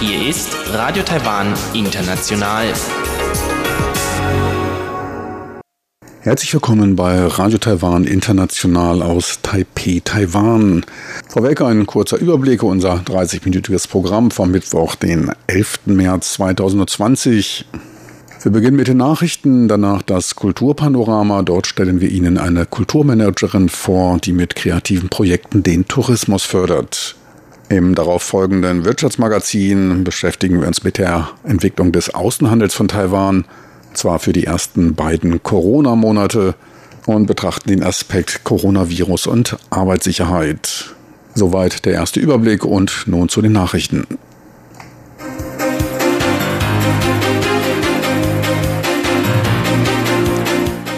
[0.00, 2.74] Hier ist Radio Taiwan International.
[6.20, 10.84] Herzlich willkommen bei Radio Taiwan International aus Taipei, Taiwan.
[11.26, 15.86] Vorweg ein kurzer Überblick unser 30-minütiges Programm vom Mittwoch, den 11.
[15.86, 17.64] März 2020.
[18.40, 21.42] Wir beginnen mit den Nachrichten, danach das Kulturpanorama.
[21.42, 27.16] Dort stellen wir Ihnen eine Kulturmanagerin vor, die mit kreativen Projekten den Tourismus fördert.
[27.68, 33.44] Im darauffolgenden Wirtschaftsmagazin beschäftigen wir uns mit der Entwicklung des Außenhandels von Taiwan,
[33.92, 36.54] zwar für die ersten beiden Corona-Monate,
[37.06, 40.94] und betrachten den Aspekt Coronavirus und Arbeitssicherheit.
[41.34, 44.06] Soweit der erste Überblick und nun zu den Nachrichten.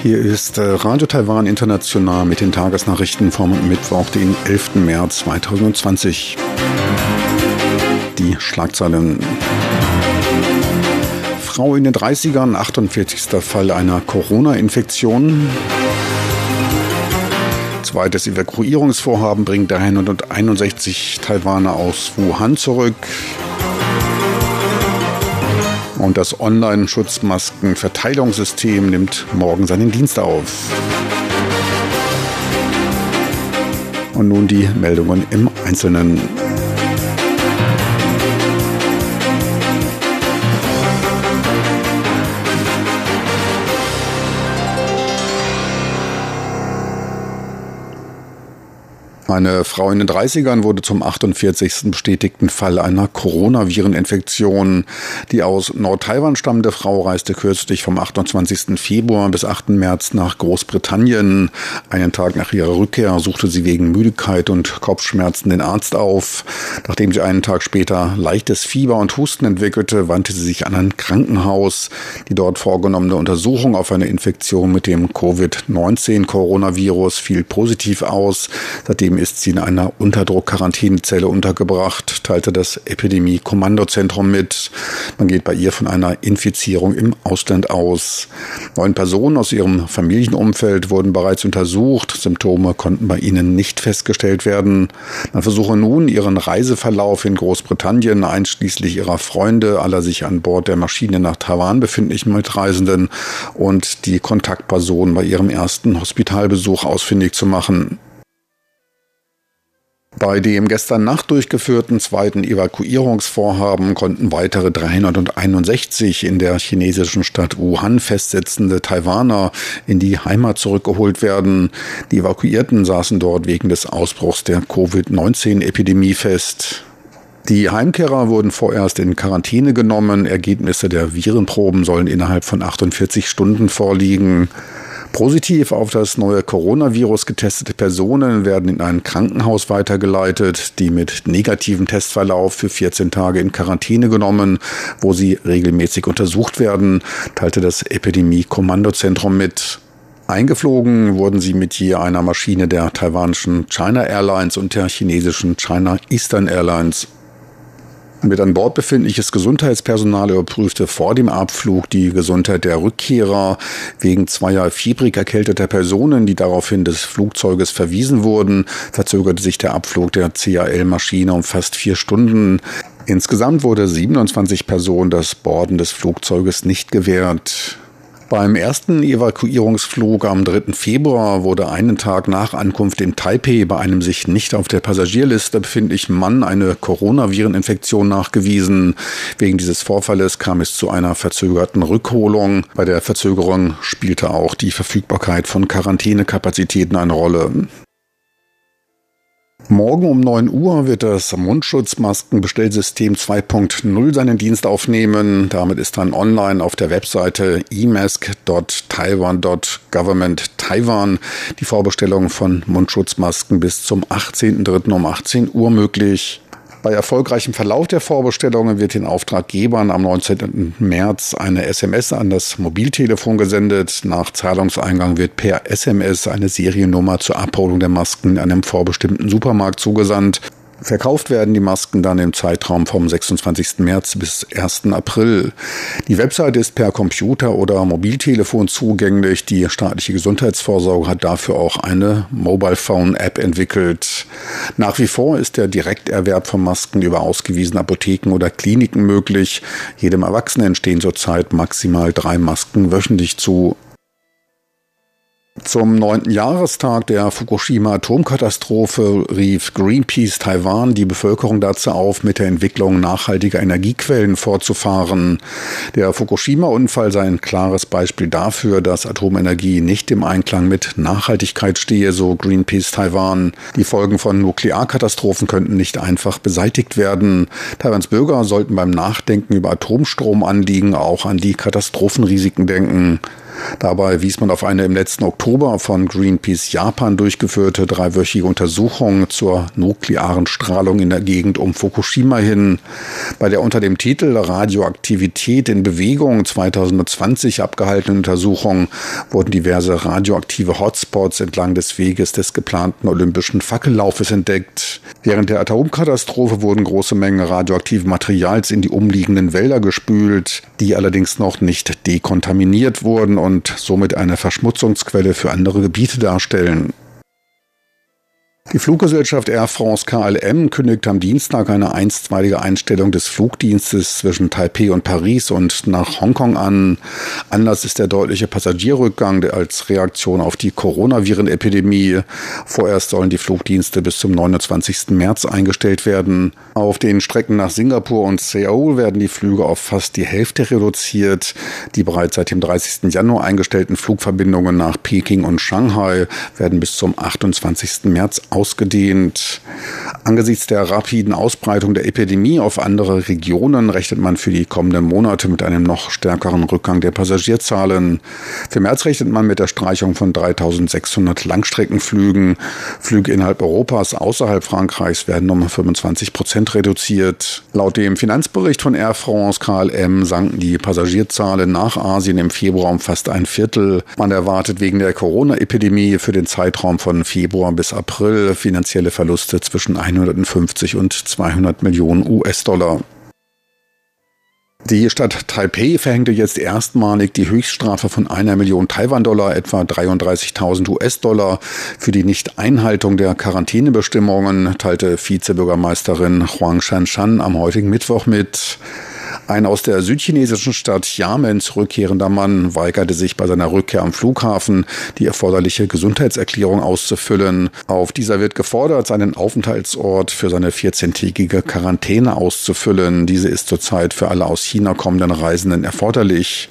[0.03, 4.77] Hier ist äh, Radio Taiwan International mit den Tagesnachrichten vom Mittwoch, den 11.
[4.77, 6.39] März 2020.
[8.17, 9.21] Die Schlagzeilen.
[11.43, 13.43] Frau in den 30ern, 48.
[13.43, 15.51] Fall einer Corona-Infektion.
[17.83, 22.97] Zweites Evakuierungsvorhaben bringt 161 Taiwaner aus Wuhan zurück.
[26.01, 30.71] Und das Online-Schutzmaskenverteilungssystem nimmt morgen seinen Dienst auf.
[34.15, 36.19] Und nun die Meldungen im Einzelnen.
[49.31, 51.83] Eine Frau in den 30ern wurde zum 48.
[51.85, 54.85] bestätigten Fall einer Coronavireninfektion.
[55.31, 58.79] Die aus Nord-Taiwan stammende Frau reiste kürzlich vom 28.
[58.79, 59.69] Februar bis 8.
[59.71, 61.51] März nach Großbritannien.
[61.91, 66.45] Einen Tag nach ihrer Rückkehr suchte sie wegen Müdigkeit und Kopfschmerzen den Arzt auf.
[66.89, 70.97] Nachdem sie einen Tag später leichtes Fieber und Husten entwickelte, wandte sie sich an ein
[70.97, 71.91] Krankenhaus.
[72.29, 78.49] Die dort vorgenommene Untersuchung auf eine Infektion mit dem Covid-19-Coronavirus fiel positiv aus.
[78.87, 84.71] Seitdem ist sie in einer Unterdruck-Quarantänezelle untergebracht, teilte das Epidemie-Kommandozentrum mit.
[85.19, 88.29] Man geht bei ihr von einer Infizierung im Ausland aus.
[88.77, 92.17] Neun Personen aus ihrem Familienumfeld wurden bereits untersucht.
[92.17, 94.89] Symptome konnten bei ihnen nicht festgestellt werden.
[95.33, 100.77] Man versuche nun, ihren Reiseverlauf in Großbritannien einschließlich ihrer Freunde, aller sich an Bord der
[100.77, 103.11] Maschine nach Taiwan befindlichen Mitreisenden
[103.55, 107.99] und die Kontaktpersonen bei ihrem ersten Hospitalbesuch ausfindig zu machen.
[110.19, 118.01] Bei dem gestern Nacht durchgeführten zweiten Evakuierungsvorhaben konnten weitere 361 in der chinesischen Stadt Wuhan
[118.01, 119.53] festsitzende Taiwaner
[119.87, 121.71] in die Heimat zurückgeholt werden.
[122.11, 126.83] Die Evakuierten saßen dort wegen des Ausbruchs der Covid-19-Epidemie fest.
[127.49, 130.27] Die Heimkehrer wurden vorerst in Quarantäne genommen.
[130.27, 134.49] Ergebnisse der Virenproben sollen innerhalb von 48 Stunden vorliegen.
[135.13, 141.87] Positiv auf das neue Coronavirus getestete Personen werden in ein Krankenhaus weitergeleitet, die mit negativem
[141.87, 144.59] Testverlauf für 14 Tage in Quarantäne genommen,
[145.01, 147.03] wo sie regelmäßig untersucht werden,
[147.35, 149.81] teilte das Epidemie-Kommandozentrum mit.
[150.29, 155.97] Eingeflogen wurden sie mit je einer Maschine der taiwanischen China Airlines und der chinesischen China
[156.09, 157.09] Eastern Airlines.
[158.23, 163.57] Mit an Bord befindliches Gesundheitspersonal überprüfte vor dem Abflug die Gesundheit der Rückkehrer.
[163.99, 170.13] Wegen zweier fiebrig erkälteter Personen, die daraufhin des Flugzeuges verwiesen wurden, verzögerte sich der Abflug
[170.13, 172.61] der CAL-Maschine um fast vier Stunden.
[173.07, 177.79] Insgesamt wurde 27 Personen das Borden des Flugzeuges nicht gewährt.
[178.31, 180.73] Beim ersten Evakuierungsflug am 3.
[180.73, 185.59] Februar wurde einen Tag nach Ankunft in Taipei bei einem sich nicht auf der Passagierliste
[185.59, 188.95] befindlichen Mann eine Coronavireninfektion nachgewiesen.
[189.39, 192.67] Wegen dieses Vorfalles kam es zu einer verzögerten Rückholung.
[192.77, 197.51] Bei der Verzögerung spielte auch die Verfügbarkeit von Quarantänekapazitäten eine Rolle.
[199.71, 205.49] Morgen um 9 Uhr wird das Mundschutzmaskenbestellsystem 2.0 seinen Dienst aufnehmen.
[205.49, 211.21] Damit ist dann online auf der Webseite emask.taiwan.government Taiwan
[211.61, 214.91] die Vorbestellung von Mundschutzmasken bis zum 18.03.
[214.91, 216.41] um 18 Uhr möglich.
[216.83, 220.75] Bei erfolgreichem Verlauf der Vorbestellungen wird den Auftraggebern am 19.
[220.79, 224.01] März eine SMS an das Mobiltelefon gesendet.
[224.05, 229.79] Nach Zahlungseingang wird per SMS eine Seriennummer zur Abholung der Masken in einem vorbestimmten Supermarkt
[229.79, 230.41] zugesandt.
[230.83, 233.79] Verkauft werden die Masken dann im Zeitraum vom 26.
[233.79, 234.93] März bis 1.
[234.93, 235.53] April.
[236.09, 239.45] Die Website ist per Computer oder Mobiltelefon zugänglich.
[239.45, 244.27] Die staatliche Gesundheitsvorsorge hat dafür auch eine Mobile Phone App entwickelt.
[244.79, 249.63] Nach wie vor ist der Direkterwerb von Masken über ausgewiesene Apotheken oder Kliniken möglich.
[249.99, 253.77] Jedem Erwachsenen stehen zurzeit maximal drei Masken wöchentlich zu.
[255.65, 262.99] Zum neunten Jahrestag der Fukushima-Atomkatastrophe rief Greenpeace Taiwan die Bevölkerung dazu auf, mit der Entwicklung
[262.99, 265.39] nachhaltiger Energiequellen fortzufahren.
[265.95, 272.13] Der Fukushima-Unfall sei ein klares Beispiel dafür, dass Atomenergie nicht im Einklang mit Nachhaltigkeit stehe,
[272.13, 273.53] so Greenpeace Taiwan.
[273.77, 277.49] Die Folgen von Nuklearkatastrophen könnten nicht einfach beseitigt werden.
[277.79, 283.21] Taiwans Bürger sollten beim Nachdenken über Atomstromanliegen auch an die Katastrophenrisiken denken.
[283.79, 289.67] Dabei wies man auf eine im letzten Oktober von Greenpeace Japan durchgeführte dreiwöchige Untersuchung zur
[289.75, 292.79] nuklearen Strahlung in der Gegend um Fukushima hin.
[293.39, 298.89] Bei der unter dem Titel Radioaktivität in Bewegung 2020 abgehaltenen Untersuchung
[299.31, 305.01] wurden diverse radioaktive Hotspots entlang des Weges des geplanten olympischen Fackellaufes entdeckt.
[305.23, 311.39] Während der Atomkatastrophe wurden große Mengen radioaktiven Materials in die umliegenden Wälder gespült, die allerdings
[311.39, 316.93] noch nicht dekontaminiert wurden und somit eine Verschmutzungsquelle für andere Gebiete darstellen.
[318.73, 324.93] Die Fluggesellschaft Air France KLM kündigt am Dienstag eine einstweilige Einstellung des Flugdienstes zwischen Taipei
[324.93, 326.97] und Paris und nach Hongkong an.
[327.49, 332.21] Anlass ist der deutliche Passagierrückgang als Reaktion auf die Coronaviren-Epidemie.
[332.65, 335.11] Vorerst sollen die Flugdienste bis zum 29.
[335.11, 336.53] März eingestellt werden.
[336.75, 341.57] Auf den Strecken nach Singapur und Seoul werden die Flüge auf fast die Hälfte reduziert.
[341.97, 343.13] Die bereits seit dem 30.
[343.13, 348.05] Januar eingestellten Flugverbindungen nach Peking und Shanghai werden bis zum 28.
[348.05, 349.63] März ausgedehnt.
[350.25, 355.49] Angesichts der rapiden Ausbreitung der Epidemie auf andere Regionen rechnet man für die kommenden Monate
[355.49, 358.21] mit einem noch stärkeren Rückgang der Passagierzahlen.
[358.69, 362.57] Für März rechnet man mit der Streichung von 3600 Langstreckenflügen.
[363.01, 367.63] Flüge innerhalb Europas außerhalb Frankreichs werden um 25 Prozent reduziert.
[367.73, 373.01] Laut dem Finanzbericht von Air France KLM sanken die Passagierzahlen nach Asien im Februar um
[373.01, 374.03] fast ein Viertel.
[374.19, 379.97] Man erwartet wegen der Corona-Epidemie für den Zeitraum von Februar bis April finanzielle Verluste zwischen
[379.97, 383.01] 150 und 200 Millionen US-Dollar.
[384.87, 391.61] Die Stadt Taipei verhängte jetzt erstmalig die Höchststrafe von einer Million Taiwan-Dollar, etwa 33.000 US-Dollar,
[391.99, 398.79] für die Nicht-Einhaltung der Quarantänebestimmungen, teilte Vizebürgermeisterin Huang Shanshan am heutigen Mittwoch mit.
[399.51, 404.87] Ein aus der südchinesischen Stadt Xiamen zurückkehrender Mann weigerte sich bei seiner Rückkehr am Flughafen,
[405.19, 407.69] die erforderliche Gesundheitserklärung auszufüllen.
[407.89, 413.27] Auf dieser wird gefordert, seinen Aufenthaltsort für seine 14-tägige Quarantäne auszufüllen.
[413.27, 416.69] Diese ist zurzeit für alle aus China kommenden Reisenden erforderlich.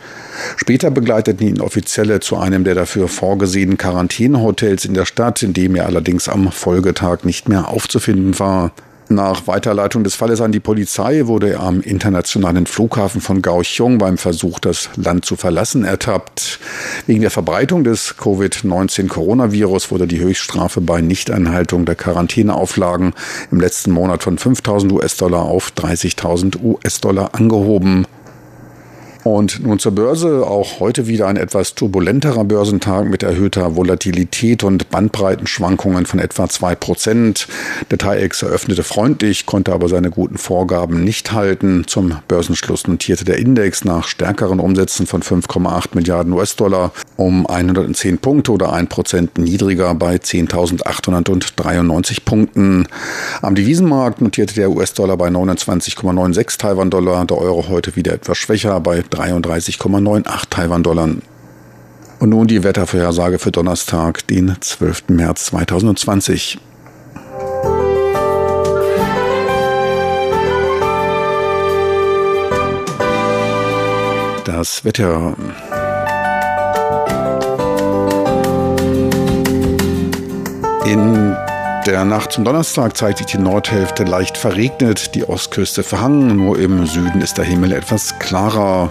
[0.56, 5.76] Später begleiteten ihn Offizielle zu einem der dafür vorgesehenen Quarantänehotels in der Stadt, in dem
[5.76, 8.72] er allerdings am Folgetag nicht mehr aufzufinden war.
[9.12, 14.20] Nach Weiterleitung des Falles an die Polizei wurde er am internationalen Flughafen von Kaohsiung beim
[14.20, 16.60] Versuch, das Land zu verlassen, ertappt.
[17.08, 23.14] Wegen der Verbreitung des Covid-19-Coronavirus wurde die Höchststrafe bei Nichteinhaltung der Quarantäneauflagen
[23.50, 28.06] im letzten Monat von 5000 US-Dollar auf 30.000 US-Dollar angehoben.
[29.24, 30.46] Und nun zur Börse.
[30.48, 36.74] Auch heute wieder ein etwas turbulenterer Börsentag mit erhöhter Volatilität und Bandbreitenschwankungen von etwa zwei
[36.76, 37.50] Prozent.
[37.92, 41.84] Der TAIEX eröffnete freundlich, konnte aber seine guten Vorgaben nicht halten.
[41.86, 48.54] Zum Börsenschluss notierte der Index nach stärkeren Umsätzen von 5,8 Milliarden US-Dollar um 110 Punkte
[48.54, 52.88] oder ein Prozent niedriger bei 10.893 Punkten.
[53.42, 59.04] Am Devisenmarkt notierte der US-Dollar bei 29,96 Taiwan-Dollar, der Euro heute wieder etwas schwächer bei
[59.12, 61.10] 33,98 Taiwan-Dollar.
[62.20, 65.10] Und nun die Wettervorhersage für Donnerstag, den 12.
[65.10, 66.60] März 2020.
[74.46, 75.36] Das Wetter.
[80.86, 81.36] In
[81.86, 86.86] der Nacht zum Donnerstag zeigt sich die Nordhälfte leicht verregnet, die Ostküste verhangen, nur im
[86.86, 88.90] Süden ist der Himmel etwas klarer.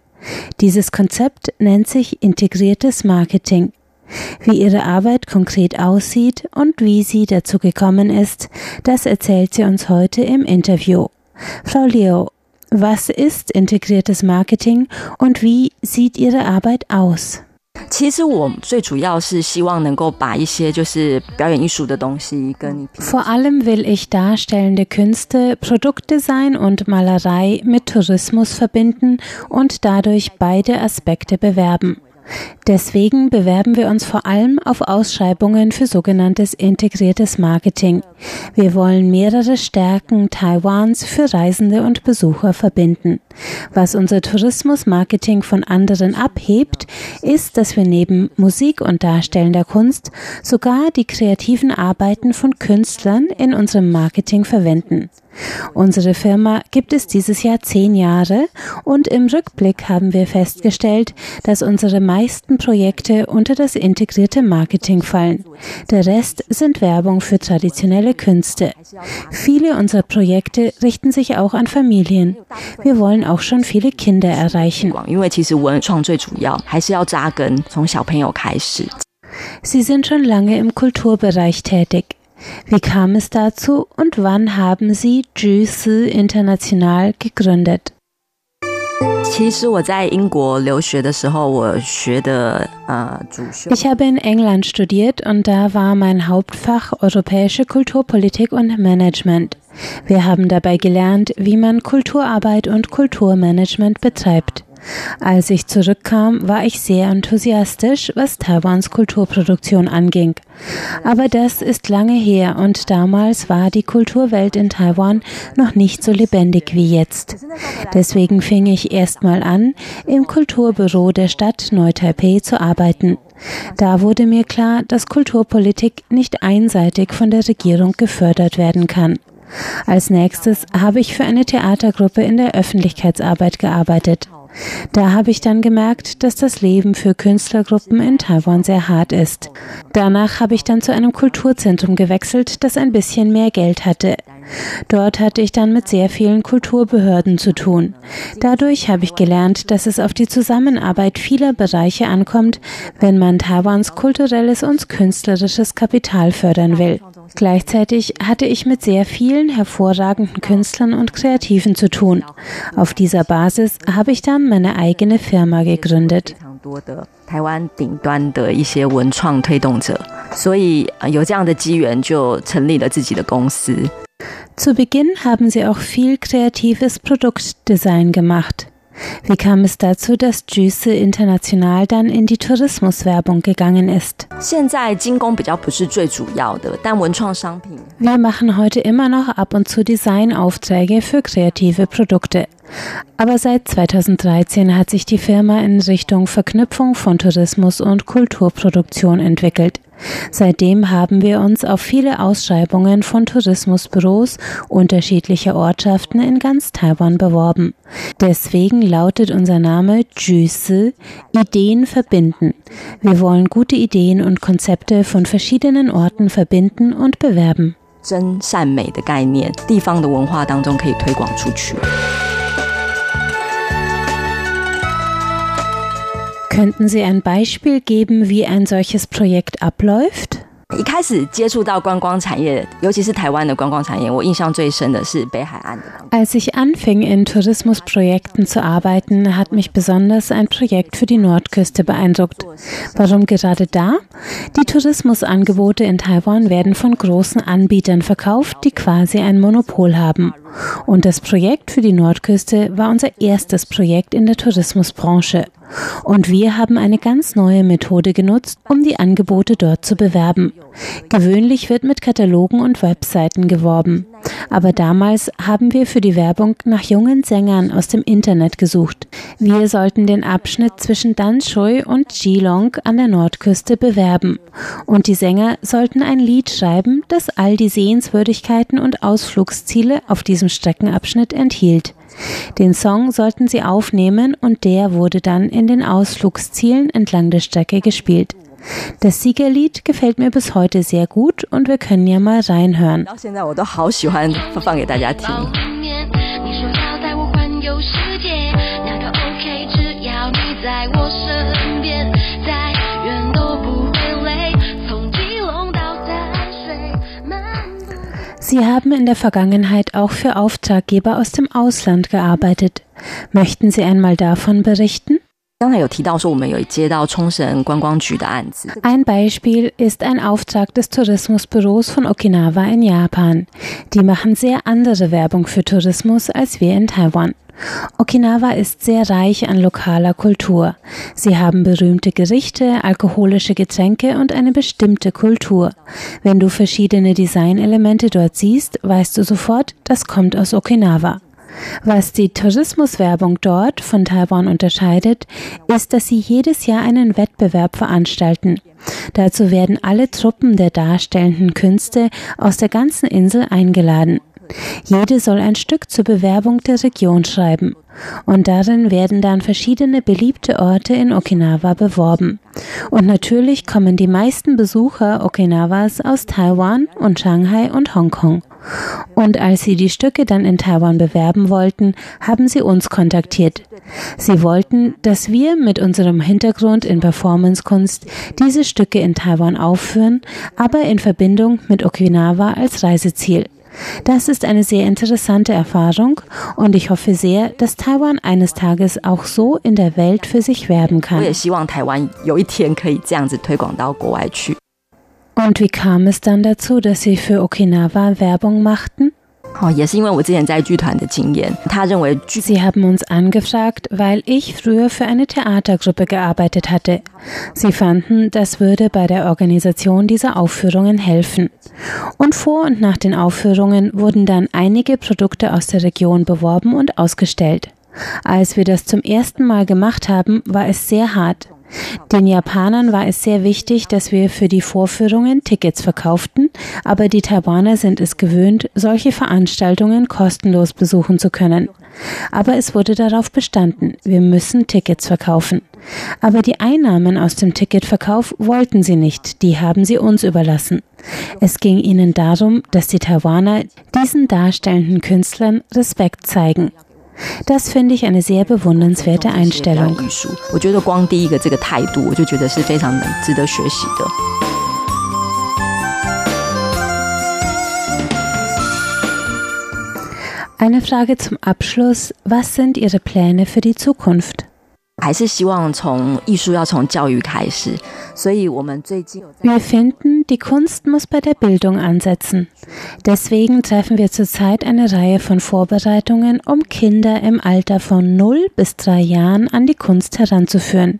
[0.61, 3.71] Dieses Konzept nennt sich integriertes Marketing.
[4.43, 8.49] Wie ihre Arbeit konkret aussieht und wie sie dazu gekommen ist,
[8.83, 11.07] das erzählt sie uns heute im Interview.
[11.65, 12.29] Frau Leo,
[12.70, 14.88] was ist integriertes Marketing
[15.18, 17.42] und wie sieht Ihre Arbeit aus?
[17.90, 30.32] 其实我最主要是希望能够把一些就是表演艺术的东西跟 Vor allem will ich darstellende Künste, Produktdesign und Malerei mit Tourismus verbinden und dadurch
[30.38, 31.98] beide Aspekte bewerben.
[32.67, 38.01] Deswegen bewerben wir uns vor allem auf Ausschreibungen für sogenanntes integriertes Marketing.
[38.55, 43.19] Wir wollen mehrere Stärken Taiwans für Reisende und Besucher verbinden.
[43.73, 46.87] Was unser Tourismusmarketing von anderen abhebt,
[47.21, 50.11] ist, dass wir neben Musik und darstellender Kunst
[50.43, 55.09] sogar die kreativen Arbeiten von Künstlern in unserem Marketing verwenden.
[55.73, 58.47] Unsere Firma gibt es dieses Jahr zehn Jahre
[58.83, 61.13] und im Rückblick haben wir festgestellt,
[61.43, 65.45] dass unsere meisten Projekte unter das integrierte Marketing fallen.
[65.91, 68.73] Der Rest sind Werbung für traditionelle Künste.
[69.31, 72.37] Viele unserer Projekte richten sich auch an Familien.
[72.83, 74.93] Wir wollen auch schon viele Kinder erreichen.
[79.61, 82.15] Sie sind schon lange im Kulturbereich tätig.
[82.66, 87.92] Wie kam es dazu und wann haben Sie Juice International gegründet?
[89.24, 99.56] 其实我在英国留学的时候，我学的呃主修 Ich habe in England studiert und da war mein Hauptfach Europäische Kulturpolitik und Management.
[100.06, 104.64] Wir haben dabei gelernt, wie man Kulturarbeit und Kulturmanagement betreibt.
[105.19, 110.35] Als ich zurückkam, war ich sehr enthusiastisch, was Taiwans Kulturproduktion anging.
[111.03, 115.21] Aber das ist lange her und damals war die Kulturwelt in Taiwan
[115.55, 117.37] noch nicht so lebendig wie jetzt.
[117.93, 119.73] Deswegen fing ich erstmal an,
[120.05, 123.17] im Kulturbüro der Stadt Neu-Taipei zu arbeiten.
[123.77, 129.19] Da wurde mir klar, dass Kulturpolitik nicht einseitig von der Regierung gefördert werden kann.
[129.85, 134.27] Als nächstes habe ich für eine Theatergruppe in der Öffentlichkeitsarbeit gearbeitet.
[134.91, 139.51] Da habe ich dann gemerkt, dass das Leben für Künstlergruppen in Taiwan sehr hart ist.
[139.93, 144.15] Danach habe ich dann zu einem Kulturzentrum gewechselt, das ein bisschen mehr Geld hatte.
[144.87, 147.95] Dort hatte ich dann mit sehr vielen Kulturbehörden zu tun.
[148.39, 152.59] Dadurch habe ich gelernt, dass es auf die Zusammenarbeit vieler Bereiche ankommt,
[152.99, 157.01] wenn man Taiwans kulturelles und künstlerisches Kapital fördern will.
[157.35, 162.23] Gleichzeitig hatte ich mit sehr vielen hervorragenden Künstlern und Kreativen zu tun.
[162.75, 166.35] Auf dieser Basis habe ich dann Taiwan meine eigene Firma gegründet.
[174.55, 178.67] Zu Beginn haben sie auch viel kreatives Produktdesign gemacht.
[179.23, 184.27] Wie kam es dazu, dass Juice international dann in die Tourismuswerbung gegangen ist?
[187.99, 192.47] Wir machen heute immer noch ab und zu Designaufträge für kreative Produkte.
[193.17, 199.79] Aber seit 2013 hat sich die Firma in Richtung Verknüpfung von Tourismus und Kulturproduktion entwickelt.
[200.32, 204.36] Seitdem haben wir uns auf viele Ausschreibungen von Tourismusbüros
[204.68, 207.74] unterschiedlicher Ortschaften in ganz Taiwan beworben.
[208.20, 210.92] Deswegen lautet unser Name Juice,
[211.32, 212.54] Ideen verbinden.
[213.00, 217.76] Wir wollen gute Ideen und Konzepte von verschiedenen Orten verbinden und bewerben.
[218.02, 221.76] 真善美的概念，地方的文化当中可以推广出去。
[226.56, 230.38] Könnten Sie ein Beispiel geben, wie ein solches Projekt abläuft?
[230.78, 235.84] 一开始接触到观光产业，尤其是台湾的观光产业，我印象最深的是北海岸的。
[236.10, 242.46] Als ich anfing, in Tourismusprojekten zu arbeiten, hat mich besonders ein Projekt für die Nordküste beeindruckt.
[242.96, 243.96] Warum gerade da?
[244.56, 250.32] Die Tourismusangebote in Taiwan werden von großen Anbietern verkauft, die quasi ein Monopol haben.
[250.85, 255.45] Und das Projekt für die Nordküste war unser erstes Projekt in der Tourismusbranche.
[256.03, 260.53] Und wir haben eine ganz neue Methode genutzt, um die Angebote dort zu bewerben.
[261.09, 264.05] Gewöhnlich wird mit Katalogen und Webseiten geworben.
[264.49, 269.07] Aber damals haben wir für die Werbung nach jungen Sängern aus dem Internet gesucht.
[269.39, 274.39] Wir sollten den Abschnitt zwischen Danshui und Geelong an der Nordküste bewerben.
[274.85, 280.49] Und die Sänger sollten ein Lied schreiben, das all die Sehenswürdigkeiten und Ausflugsziele auf diesem
[280.49, 281.93] Streckenabschnitt enthielt.
[282.57, 287.81] Den Song sollten sie aufnehmen und der wurde dann in den Ausflugszielen entlang der Strecke
[287.81, 288.35] gespielt.
[288.99, 293.07] Das Siegerlied gefällt mir bis heute sehr gut und wir können ja mal reinhören.
[308.39, 312.81] Sie haben in der Vergangenheit auch für Auftraggeber aus dem Ausland gearbeitet.
[313.33, 315.16] Möchten Sie einmal davon berichten?
[318.83, 323.47] Ein Beispiel ist ein Auftrag des Tourismusbüros von Okinawa in Japan.
[323.95, 327.33] Die machen sehr andere Werbung für Tourismus als wir in Taiwan.
[327.97, 330.75] Okinawa ist sehr reich an lokaler Kultur.
[331.15, 335.71] Sie haben berühmte Gerichte, alkoholische Getränke und eine bestimmte Kultur.
[336.21, 341.19] Wenn du verschiedene Designelemente dort siehst, weißt du sofort, das kommt aus Okinawa.
[341.83, 345.25] Was die Tourismuswerbung dort von Taiwan unterscheidet,
[345.67, 348.59] ist, dass sie jedes Jahr einen Wettbewerb veranstalten.
[349.13, 354.19] Dazu werden alle Truppen der darstellenden Künste aus der ganzen Insel eingeladen.
[354.85, 357.75] Jede soll ein Stück zur Bewerbung der Region schreiben.
[358.25, 362.39] Und darin werden dann verschiedene beliebte Orte in Okinawa beworben.
[362.91, 368.43] Und natürlich kommen die meisten Besucher Okinawas aus Taiwan und Shanghai und Hongkong.
[369.15, 373.63] Und als sie die Stücke dann in Taiwan bewerben wollten, haben sie uns kontaktiert.
[374.17, 378.05] Sie wollten, dass wir mit unserem Hintergrund in Performancekunst
[378.39, 380.21] diese Stücke in Taiwan aufführen,
[380.55, 383.45] aber in Verbindung mit Okinawa als Reiseziel.
[384.03, 386.21] Das ist eine sehr interessante Erfahrung
[386.55, 390.69] und ich hoffe sehr, dass Taiwan eines Tages auch so in der Welt für sich
[390.69, 391.23] werben kann.
[395.35, 399.11] Und wie kam es dann dazu, dass Sie für Okinawa Werbung machten?
[402.27, 407.01] Sie haben uns angefragt, weil ich früher für eine Theatergruppe gearbeitet hatte.
[407.53, 411.49] Sie fanden, das würde bei der Organisation dieser Aufführungen helfen.
[412.17, 416.97] Und vor und nach den Aufführungen wurden dann einige Produkte aus der Region beworben und
[416.97, 417.69] ausgestellt.
[418.23, 421.49] Als wir das zum ersten Mal gemacht haben, war es sehr hart.
[422.11, 426.49] Den Japanern war es sehr wichtig, dass wir für die Vorführungen Tickets verkauften,
[426.83, 431.69] aber die Taiwaner sind es gewöhnt, solche Veranstaltungen kostenlos besuchen zu können.
[432.31, 435.61] Aber es wurde darauf bestanden, wir müssen Tickets verkaufen.
[436.21, 440.81] Aber die Einnahmen aus dem Ticketverkauf wollten sie nicht, die haben sie uns überlassen.
[441.39, 443.63] Es ging ihnen darum, dass die Taiwaner
[443.95, 446.71] diesen darstellenden Künstlern Respekt zeigen.
[447.45, 449.97] Das finde ich eine sehr bewundernswerte hm, hm, Einstellung.
[449.97, 450.09] Hm,
[460.57, 462.13] eine Frage zum Abschluss.
[462.23, 464.45] Was sind Ihre Pläne für die Zukunft?
[464.99, 465.13] Wir
[469.59, 472.47] finden die Kunst muss bei der Bildung ansetzen.
[473.05, 478.75] Deswegen treffen wir zurzeit eine Reihe von Vorbereitungen, um Kinder im Alter von 0 bis
[478.75, 480.99] 3 Jahren an die Kunst heranzuführen.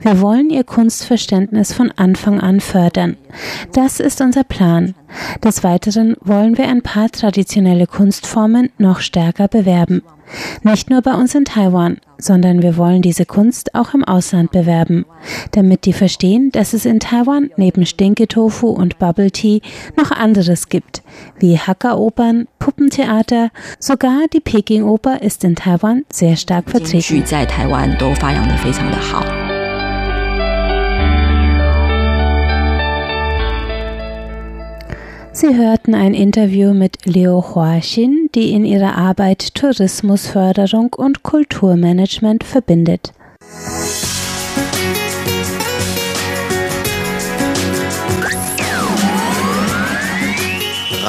[0.00, 3.16] Wir wollen ihr Kunstverständnis von Anfang an fördern.
[3.72, 4.94] Das ist unser Plan.
[5.42, 10.02] Des Weiteren wollen wir ein paar traditionelle Kunstformen noch stärker bewerben.
[10.62, 15.06] Nicht nur bei uns in Taiwan, sondern wir wollen diese Kunst auch im Ausland bewerben,
[15.52, 19.60] damit die verstehen, dass es in Taiwan neben Stinketofu und Bubble Tea
[19.96, 21.02] noch anderes gibt,
[21.38, 27.24] wie Hakka-Opern, Puppentheater, sogar die Peking-Oper ist in Taiwan sehr stark vertreten.
[35.40, 43.12] Sie hörten ein Interview mit Leo Huaxin, die in ihrer Arbeit Tourismusförderung und Kulturmanagement verbindet.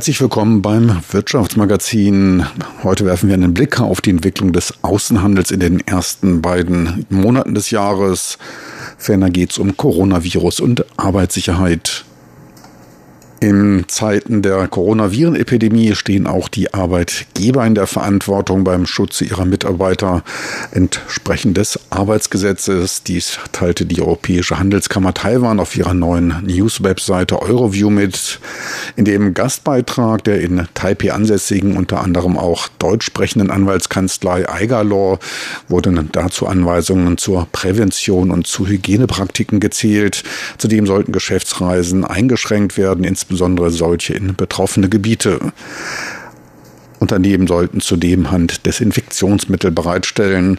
[0.00, 2.46] Herzlich willkommen beim Wirtschaftsmagazin.
[2.82, 7.54] Heute werfen wir einen Blick auf die Entwicklung des Außenhandels in den ersten beiden Monaten
[7.54, 8.38] des Jahres.
[8.96, 12.06] Ferner geht es um Coronavirus und Arbeitssicherheit.
[13.42, 20.22] In Zeiten der Coronavirenepidemie stehen auch die Arbeitgeber in der Verantwortung beim Schutze ihrer Mitarbeiter
[20.72, 23.02] entsprechend des Arbeitsgesetzes.
[23.02, 28.40] Dies teilte die Europäische Handelskammer Taiwan auf ihrer neuen News-Webseite Euroview mit.
[28.96, 35.18] In dem Gastbeitrag der in Taipei ansässigen, unter anderem auch deutsch sprechenden Anwaltskanzlei Eiger Law
[35.66, 40.24] wurden dazu Anweisungen zur Prävention und zu Hygienepraktiken gezählt.
[40.58, 45.52] Zudem sollten Geschäftsreisen eingeschränkt werden, insbesondere solche in betroffene Gebiete.
[47.00, 50.58] Unternehmen sollten zudem Handdesinfektionsmittel bereitstellen.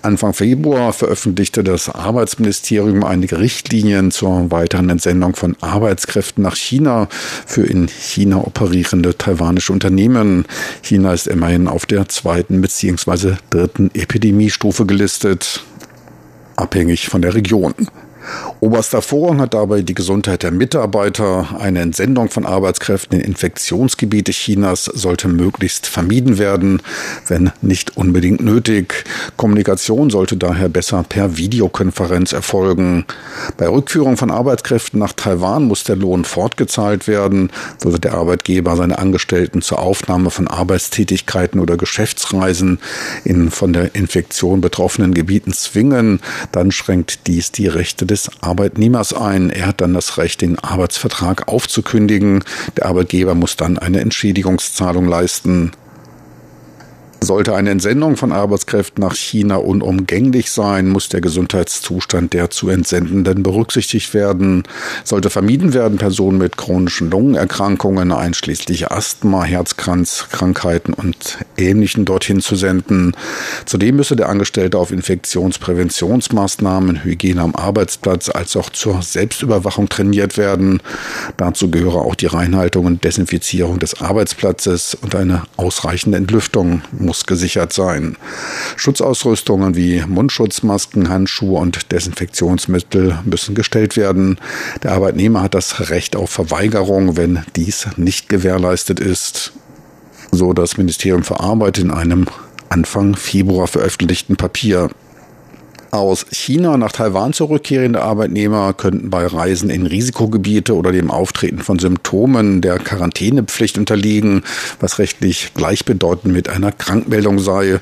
[0.00, 7.08] Anfang Februar veröffentlichte das Arbeitsministerium einige Richtlinien zur weiteren Entsendung von Arbeitskräften nach China
[7.46, 10.46] für in China operierende taiwanische Unternehmen.
[10.80, 13.34] China ist immerhin auf der zweiten bzw.
[13.50, 15.62] dritten Epidemiestufe gelistet,
[16.56, 17.74] abhängig von der Region.
[18.60, 21.56] Oberster Vorrang hat dabei die Gesundheit der Mitarbeiter.
[21.58, 26.80] Eine Entsendung von Arbeitskräften in Infektionsgebiete Chinas sollte möglichst vermieden werden,
[27.26, 29.04] wenn nicht unbedingt nötig.
[29.36, 33.04] Kommunikation sollte daher besser per Videokonferenz erfolgen.
[33.56, 37.50] Bei Rückführung von Arbeitskräften nach Taiwan muss der Lohn fortgezahlt werden.
[37.78, 42.78] Sollte der Arbeitgeber seine Angestellten zur Aufnahme von Arbeitstätigkeiten oder Geschäftsreisen
[43.24, 46.20] in von der Infektion betroffenen Gebieten zwingen,
[46.52, 49.48] dann schränkt dies die Rechte des Arbeitnehmers ein.
[49.50, 52.44] Er hat dann das Recht, den Arbeitsvertrag aufzukündigen.
[52.76, 55.72] Der Arbeitgeber muss dann eine Entschädigungszahlung leisten.
[57.22, 63.44] Sollte eine Entsendung von Arbeitskräften nach China unumgänglich sein, muss der Gesundheitszustand der zu Entsendenden
[63.44, 64.64] berücksichtigt werden.
[65.04, 73.12] Sollte vermieden werden, Personen mit chronischen Lungenerkrankungen einschließlich Asthma, Herzkranzkrankheiten und Ähnlichen dorthin zu senden.
[73.66, 80.80] Zudem müsse der Angestellte auf Infektionspräventionsmaßnahmen, Hygiene am Arbeitsplatz als auch zur Selbstüberwachung trainiert werden.
[81.36, 86.82] Dazu gehöre auch die Reinhaltung und Desinfizierung des Arbeitsplatzes und eine ausreichende Entlüftung
[87.12, 88.16] muss gesichert sein.
[88.76, 94.38] Schutzausrüstungen wie Mundschutzmasken, Handschuhe und Desinfektionsmittel müssen gestellt werden.
[94.82, 99.52] Der Arbeitnehmer hat das Recht auf Verweigerung, wenn dies nicht gewährleistet ist.
[100.30, 102.28] So das Ministerium für Arbeit in einem
[102.70, 104.88] Anfang Februar veröffentlichten Papier.
[105.92, 111.78] Aus China nach Taiwan zurückkehrende Arbeitnehmer könnten bei Reisen in Risikogebiete oder dem Auftreten von
[111.78, 114.42] Symptomen der Quarantänepflicht unterliegen,
[114.80, 117.78] was rechtlich gleichbedeutend mit einer Krankmeldung sei.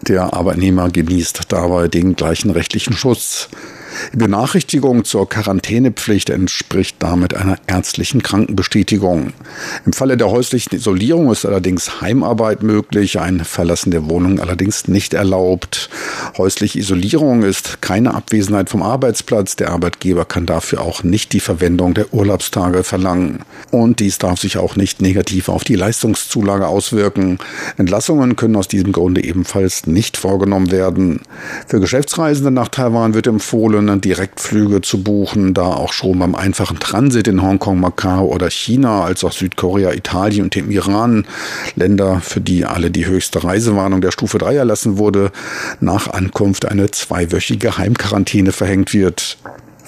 [0.00, 3.50] Der Arbeitnehmer genießt dabei den gleichen rechtlichen Schutz.
[4.12, 9.32] Die Benachrichtigung zur Quarantänepflicht entspricht damit einer ärztlichen Krankenbestätigung.
[9.84, 15.14] Im Falle der häuslichen Isolierung ist allerdings Heimarbeit möglich, ein Verlassen der Wohnung allerdings nicht
[15.14, 15.90] erlaubt.
[16.36, 19.56] Häusliche Isolierung ist keine Abwesenheit vom Arbeitsplatz.
[19.56, 23.40] Der Arbeitgeber kann dafür auch nicht die Verwendung der Urlaubstage verlangen.
[23.70, 27.38] Und dies darf sich auch nicht negativ auf die Leistungszulage auswirken.
[27.76, 31.20] Entlassungen können aus diesem Grunde ebenfalls nicht vorgenommen werden.
[31.66, 36.80] Für Geschäftsreisende nach Taiwan wird empfohlen, sondern Direktflüge zu buchen, da auch schon beim einfachen
[36.80, 41.24] Transit in Hongkong, Macau oder China, als auch Südkorea, Italien und dem Iran,
[41.76, 45.30] Länder, für die alle die höchste Reisewarnung der Stufe 3 erlassen wurde,
[45.78, 49.38] nach Ankunft eine zweiwöchige Heimquarantäne verhängt wird.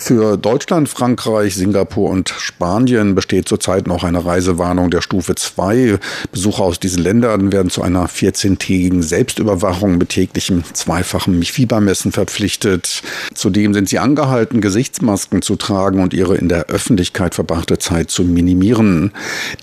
[0.00, 5.98] Für Deutschland, Frankreich, Singapur und Spanien besteht zurzeit noch eine Reisewarnung der Stufe 2.
[6.30, 13.02] Besucher aus diesen Ländern werden zu einer 14-tägigen Selbstüberwachung mit täglichem zweifachen Fiebermessen verpflichtet.
[13.34, 18.22] Zudem sind sie angehalten, Gesichtsmasken zu tragen und ihre in der Öffentlichkeit verbrachte Zeit zu
[18.22, 19.10] minimieren.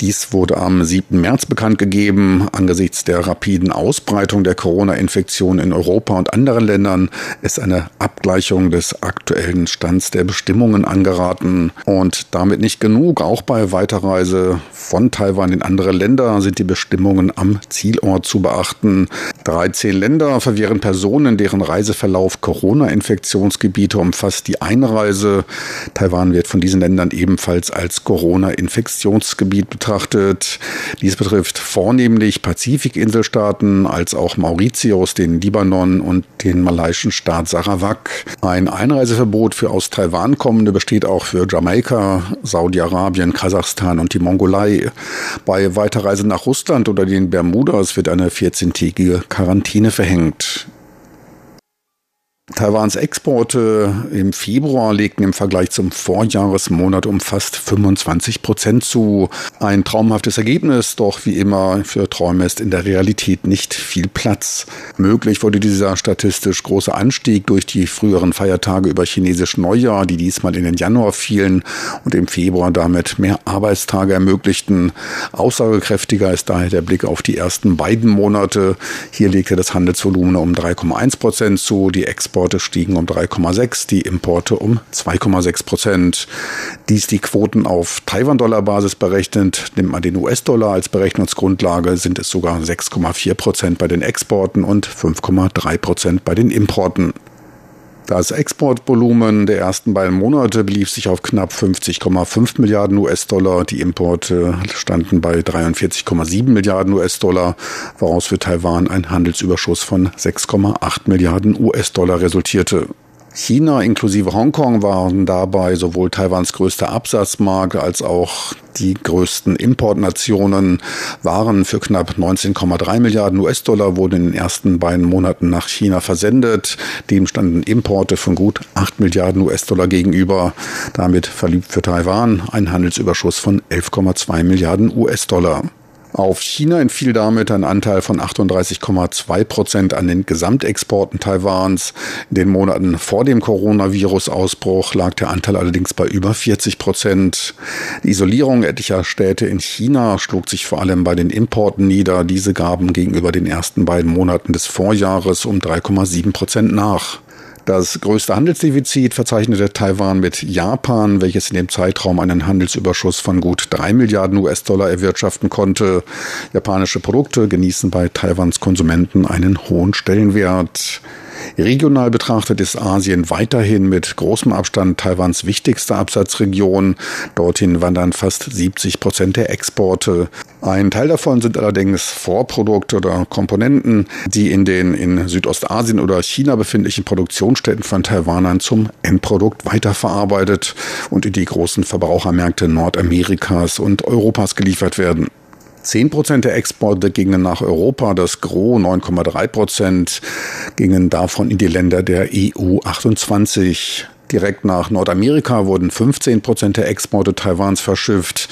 [0.02, 1.22] Dies wurde am 7.
[1.22, 2.50] März bekannt gegeben.
[2.52, 7.10] Angesichts der rapiden Ausbreitung der Corona-Infektion in Europa und anderen Ländern
[7.42, 11.72] ist eine Abgleichung des aktuellen Stands der Bestimmungen angeraten.
[11.86, 13.22] Und damit nicht genug.
[13.22, 19.08] Auch bei Weiterreise von Taiwan in andere Länder sind die Bestimmungen am Zielort zu beachten.
[19.46, 25.46] 13 Länder verwehren Personen, deren Reiseverlauf Corona-Infektionsgebiete umfasst, die Einreise.
[25.94, 30.60] Taiwan wird von diesen Ländern ebenfalls als Corona-Infektionsgebiet betrachtet.
[31.02, 38.10] Dies betrifft vornehmlich Pazifikinselstaaten als auch Mauritius, den Libanon und den malaiischen Staat Sarawak.
[38.42, 44.92] Ein Einreiseverbot für aus Taiwan kommende besteht auch für Jamaika, Saudi-Arabien, Kasachstan und die Mongolei.
[45.46, 50.68] Bei Weiterreise nach Russland oder den Bermudas wird eine 14-tägige Quarantäne verhängt.
[52.54, 59.30] Taiwans Exporte im Februar legten im Vergleich zum Vorjahresmonat um fast 25 Prozent zu.
[59.60, 64.68] Ein traumhaftes Ergebnis, doch wie immer für Träume ist in der Realität nicht viel Platz.
[64.98, 70.56] Möglich wurde dieser statistisch große Anstieg durch die früheren Feiertage über chinesisch Neujahr, die diesmal
[70.56, 71.64] in den Januar fielen
[72.04, 74.92] und im Februar damit mehr Arbeitstage ermöglichten.
[75.32, 78.78] Aussagekräftiger ist daher der Blick auf die ersten beiden Monate.
[79.10, 84.02] Hier legte das Handelsvolumen um 3,1 Prozent zu, die Exporte Exporte stiegen um 3,6, die
[84.02, 86.28] Importe um 2,6 Prozent.
[86.90, 89.72] Dies die Quoten auf Taiwan-Dollar-Basis berechnet.
[89.78, 94.86] Nimmt man den US-Dollar als Berechnungsgrundlage, sind es sogar 6,4 Prozent bei den Exporten und
[94.86, 97.14] 5,3 Prozent bei den Importen.
[98.08, 103.66] Das Exportvolumen der ersten beiden Monate belief sich auf knapp 50,5 Milliarden US-Dollar.
[103.66, 107.56] Die Importe standen bei 43,7 Milliarden US-Dollar,
[107.98, 112.90] woraus für Taiwan ein Handelsüberschuss von 6,8 Milliarden US-Dollar resultierte.
[113.36, 120.82] China inklusive Hongkong waren dabei sowohl Taiwans größter Absatzmarkt als auch die größten Importnationen
[121.22, 126.78] waren für knapp 19,3 Milliarden US-Dollar wurden in den ersten beiden Monaten nach China versendet.
[127.10, 130.54] Dem standen Importe von gut 8 Milliarden US-Dollar gegenüber.
[130.94, 135.64] Damit verliebt für Taiwan ein Handelsüberschuss von 11,2 Milliarden US-Dollar.
[136.16, 141.94] Auf China entfiel damit ein Anteil von 38,2 Prozent an den Gesamtexporten Taiwans.
[142.30, 147.54] In den Monaten vor dem Coronavirus-Ausbruch lag der Anteil allerdings bei über 40 Prozent.
[148.06, 152.24] Die Isolierung etlicher Städte in China schlug sich vor allem bei den Importen nieder.
[152.24, 157.20] Diese gaben gegenüber den ersten beiden Monaten des Vorjahres um 3,7 Prozent nach.
[157.66, 163.68] Das größte Handelsdefizit verzeichnete Taiwan mit Japan, welches in dem Zeitraum einen Handelsüberschuss von gut
[163.72, 166.04] drei Milliarden US-Dollar erwirtschaften konnte.
[166.54, 171.02] Japanische Produkte genießen bei Taiwans Konsumenten einen hohen Stellenwert.
[171.58, 176.96] Regional betrachtet ist Asien weiterhin mit großem Abstand Taiwans wichtigste Absatzregion.
[177.36, 180.28] Dorthin wandern fast 70 Prozent der Exporte.
[180.62, 186.58] Ein Teil davon sind allerdings Vorprodukte oder Komponenten, die in den in Südostasien oder China
[186.58, 190.76] befindlichen Produktionsstätten von Taiwanern zum Endprodukt weiterverarbeitet
[191.10, 195.28] und in die großen Verbrauchermärkte Nordamerikas und Europas geliefert werden.
[195.86, 200.22] 10 Prozent der Exporte gingen nach Europa, das Gros 9,3 Prozent
[200.76, 204.08] gingen davon in die Länder der EU 28.
[204.32, 208.50] Direkt nach Nordamerika wurden 15 Prozent der Exporte Taiwans verschifft.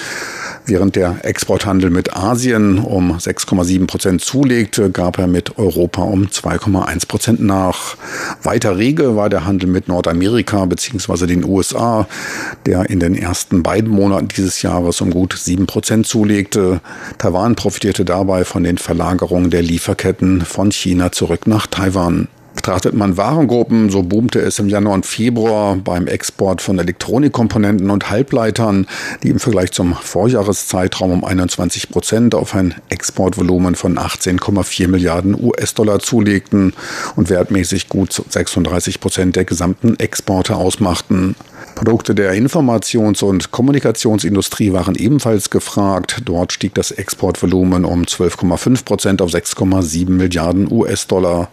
[0.66, 7.08] Während der Exporthandel mit Asien um 6,7 Prozent zulegte, gab er mit Europa um 2,1
[7.08, 7.98] Prozent nach.
[8.44, 11.26] Weiter rege war der Handel mit Nordamerika bzw.
[11.26, 12.08] den USA,
[12.66, 16.80] der in den ersten beiden Monaten dieses Jahres um gut 7 Prozent zulegte.
[17.18, 22.30] Taiwan profitierte dabei von den Verlagerungen der Lieferketten von China zurück nach Taiwan.
[22.64, 28.10] Betrachtet man Warengruppen, so boomte es im Januar und Februar beim Export von Elektronikkomponenten und
[28.10, 28.88] Halbleitern,
[29.22, 36.00] die im Vergleich zum Vorjahreszeitraum um 21 Prozent auf ein Exportvolumen von 18,4 Milliarden US-Dollar
[36.00, 36.72] zulegten
[37.18, 41.36] und wertmäßig gut 36 Prozent der gesamten Exporte ausmachten.
[41.76, 46.22] Produkte der Informations- und Kommunikationsindustrie waren ebenfalls gefragt.
[46.26, 51.50] Dort stieg das Exportvolumen um 12,5 Prozent auf 6,7 Milliarden US-Dollar.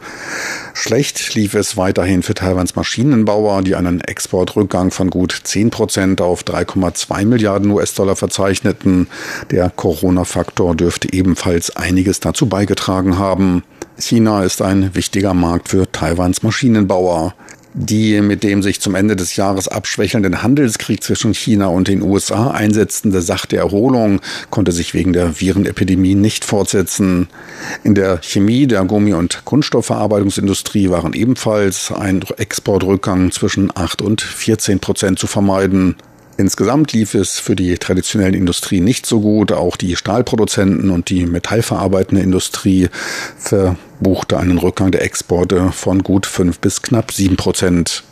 [1.35, 7.25] Lief es weiterhin für Taiwans Maschinenbauer, die einen Exportrückgang von gut 10 Prozent auf 3,2
[7.25, 9.09] Milliarden US-Dollar verzeichneten.
[9.51, 13.65] Der Corona-Faktor dürfte ebenfalls einiges dazu beigetragen haben.
[13.99, 17.35] China ist ein wichtiger Markt für Taiwans Maschinenbauer.
[17.73, 22.51] Die mit dem sich zum Ende des Jahres abschwächelnden Handelskrieg zwischen China und den USA
[22.51, 27.29] einsetzende sachte Erholung konnte sich wegen der Virenepidemie nicht fortsetzen.
[27.85, 34.81] In der Chemie, der Gummi- und Kunststoffverarbeitungsindustrie waren ebenfalls ein Exportrückgang zwischen 8 und 14
[34.81, 35.95] Prozent zu vermeiden.
[36.41, 39.53] Insgesamt lief es für die traditionellen Industrie nicht so gut.
[39.53, 42.89] Auch die Stahlproduzenten und die metallverarbeitende Industrie
[43.37, 48.05] verbuchte einen Rückgang der Exporte von gut fünf bis knapp sieben Prozent.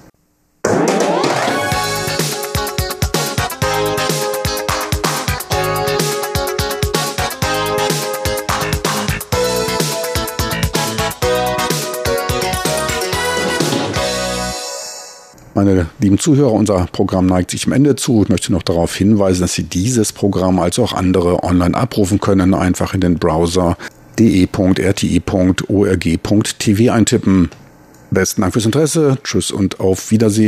[15.58, 18.22] Meine lieben Zuhörer, unser Programm neigt sich am Ende zu.
[18.22, 22.54] Ich möchte noch darauf hinweisen, dass Sie dieses Programm als auch andere online abrufen können.
[22.54, 23.76] Einfach in den Browser
[24.20, 24.52] de.rti.org.tv
[26.92, 27.50] eintippen.
[28.12, 29.18] Besten Dank fürs Interesse.
[29.24, 30.46] Tschüss und auf Wiedersehen.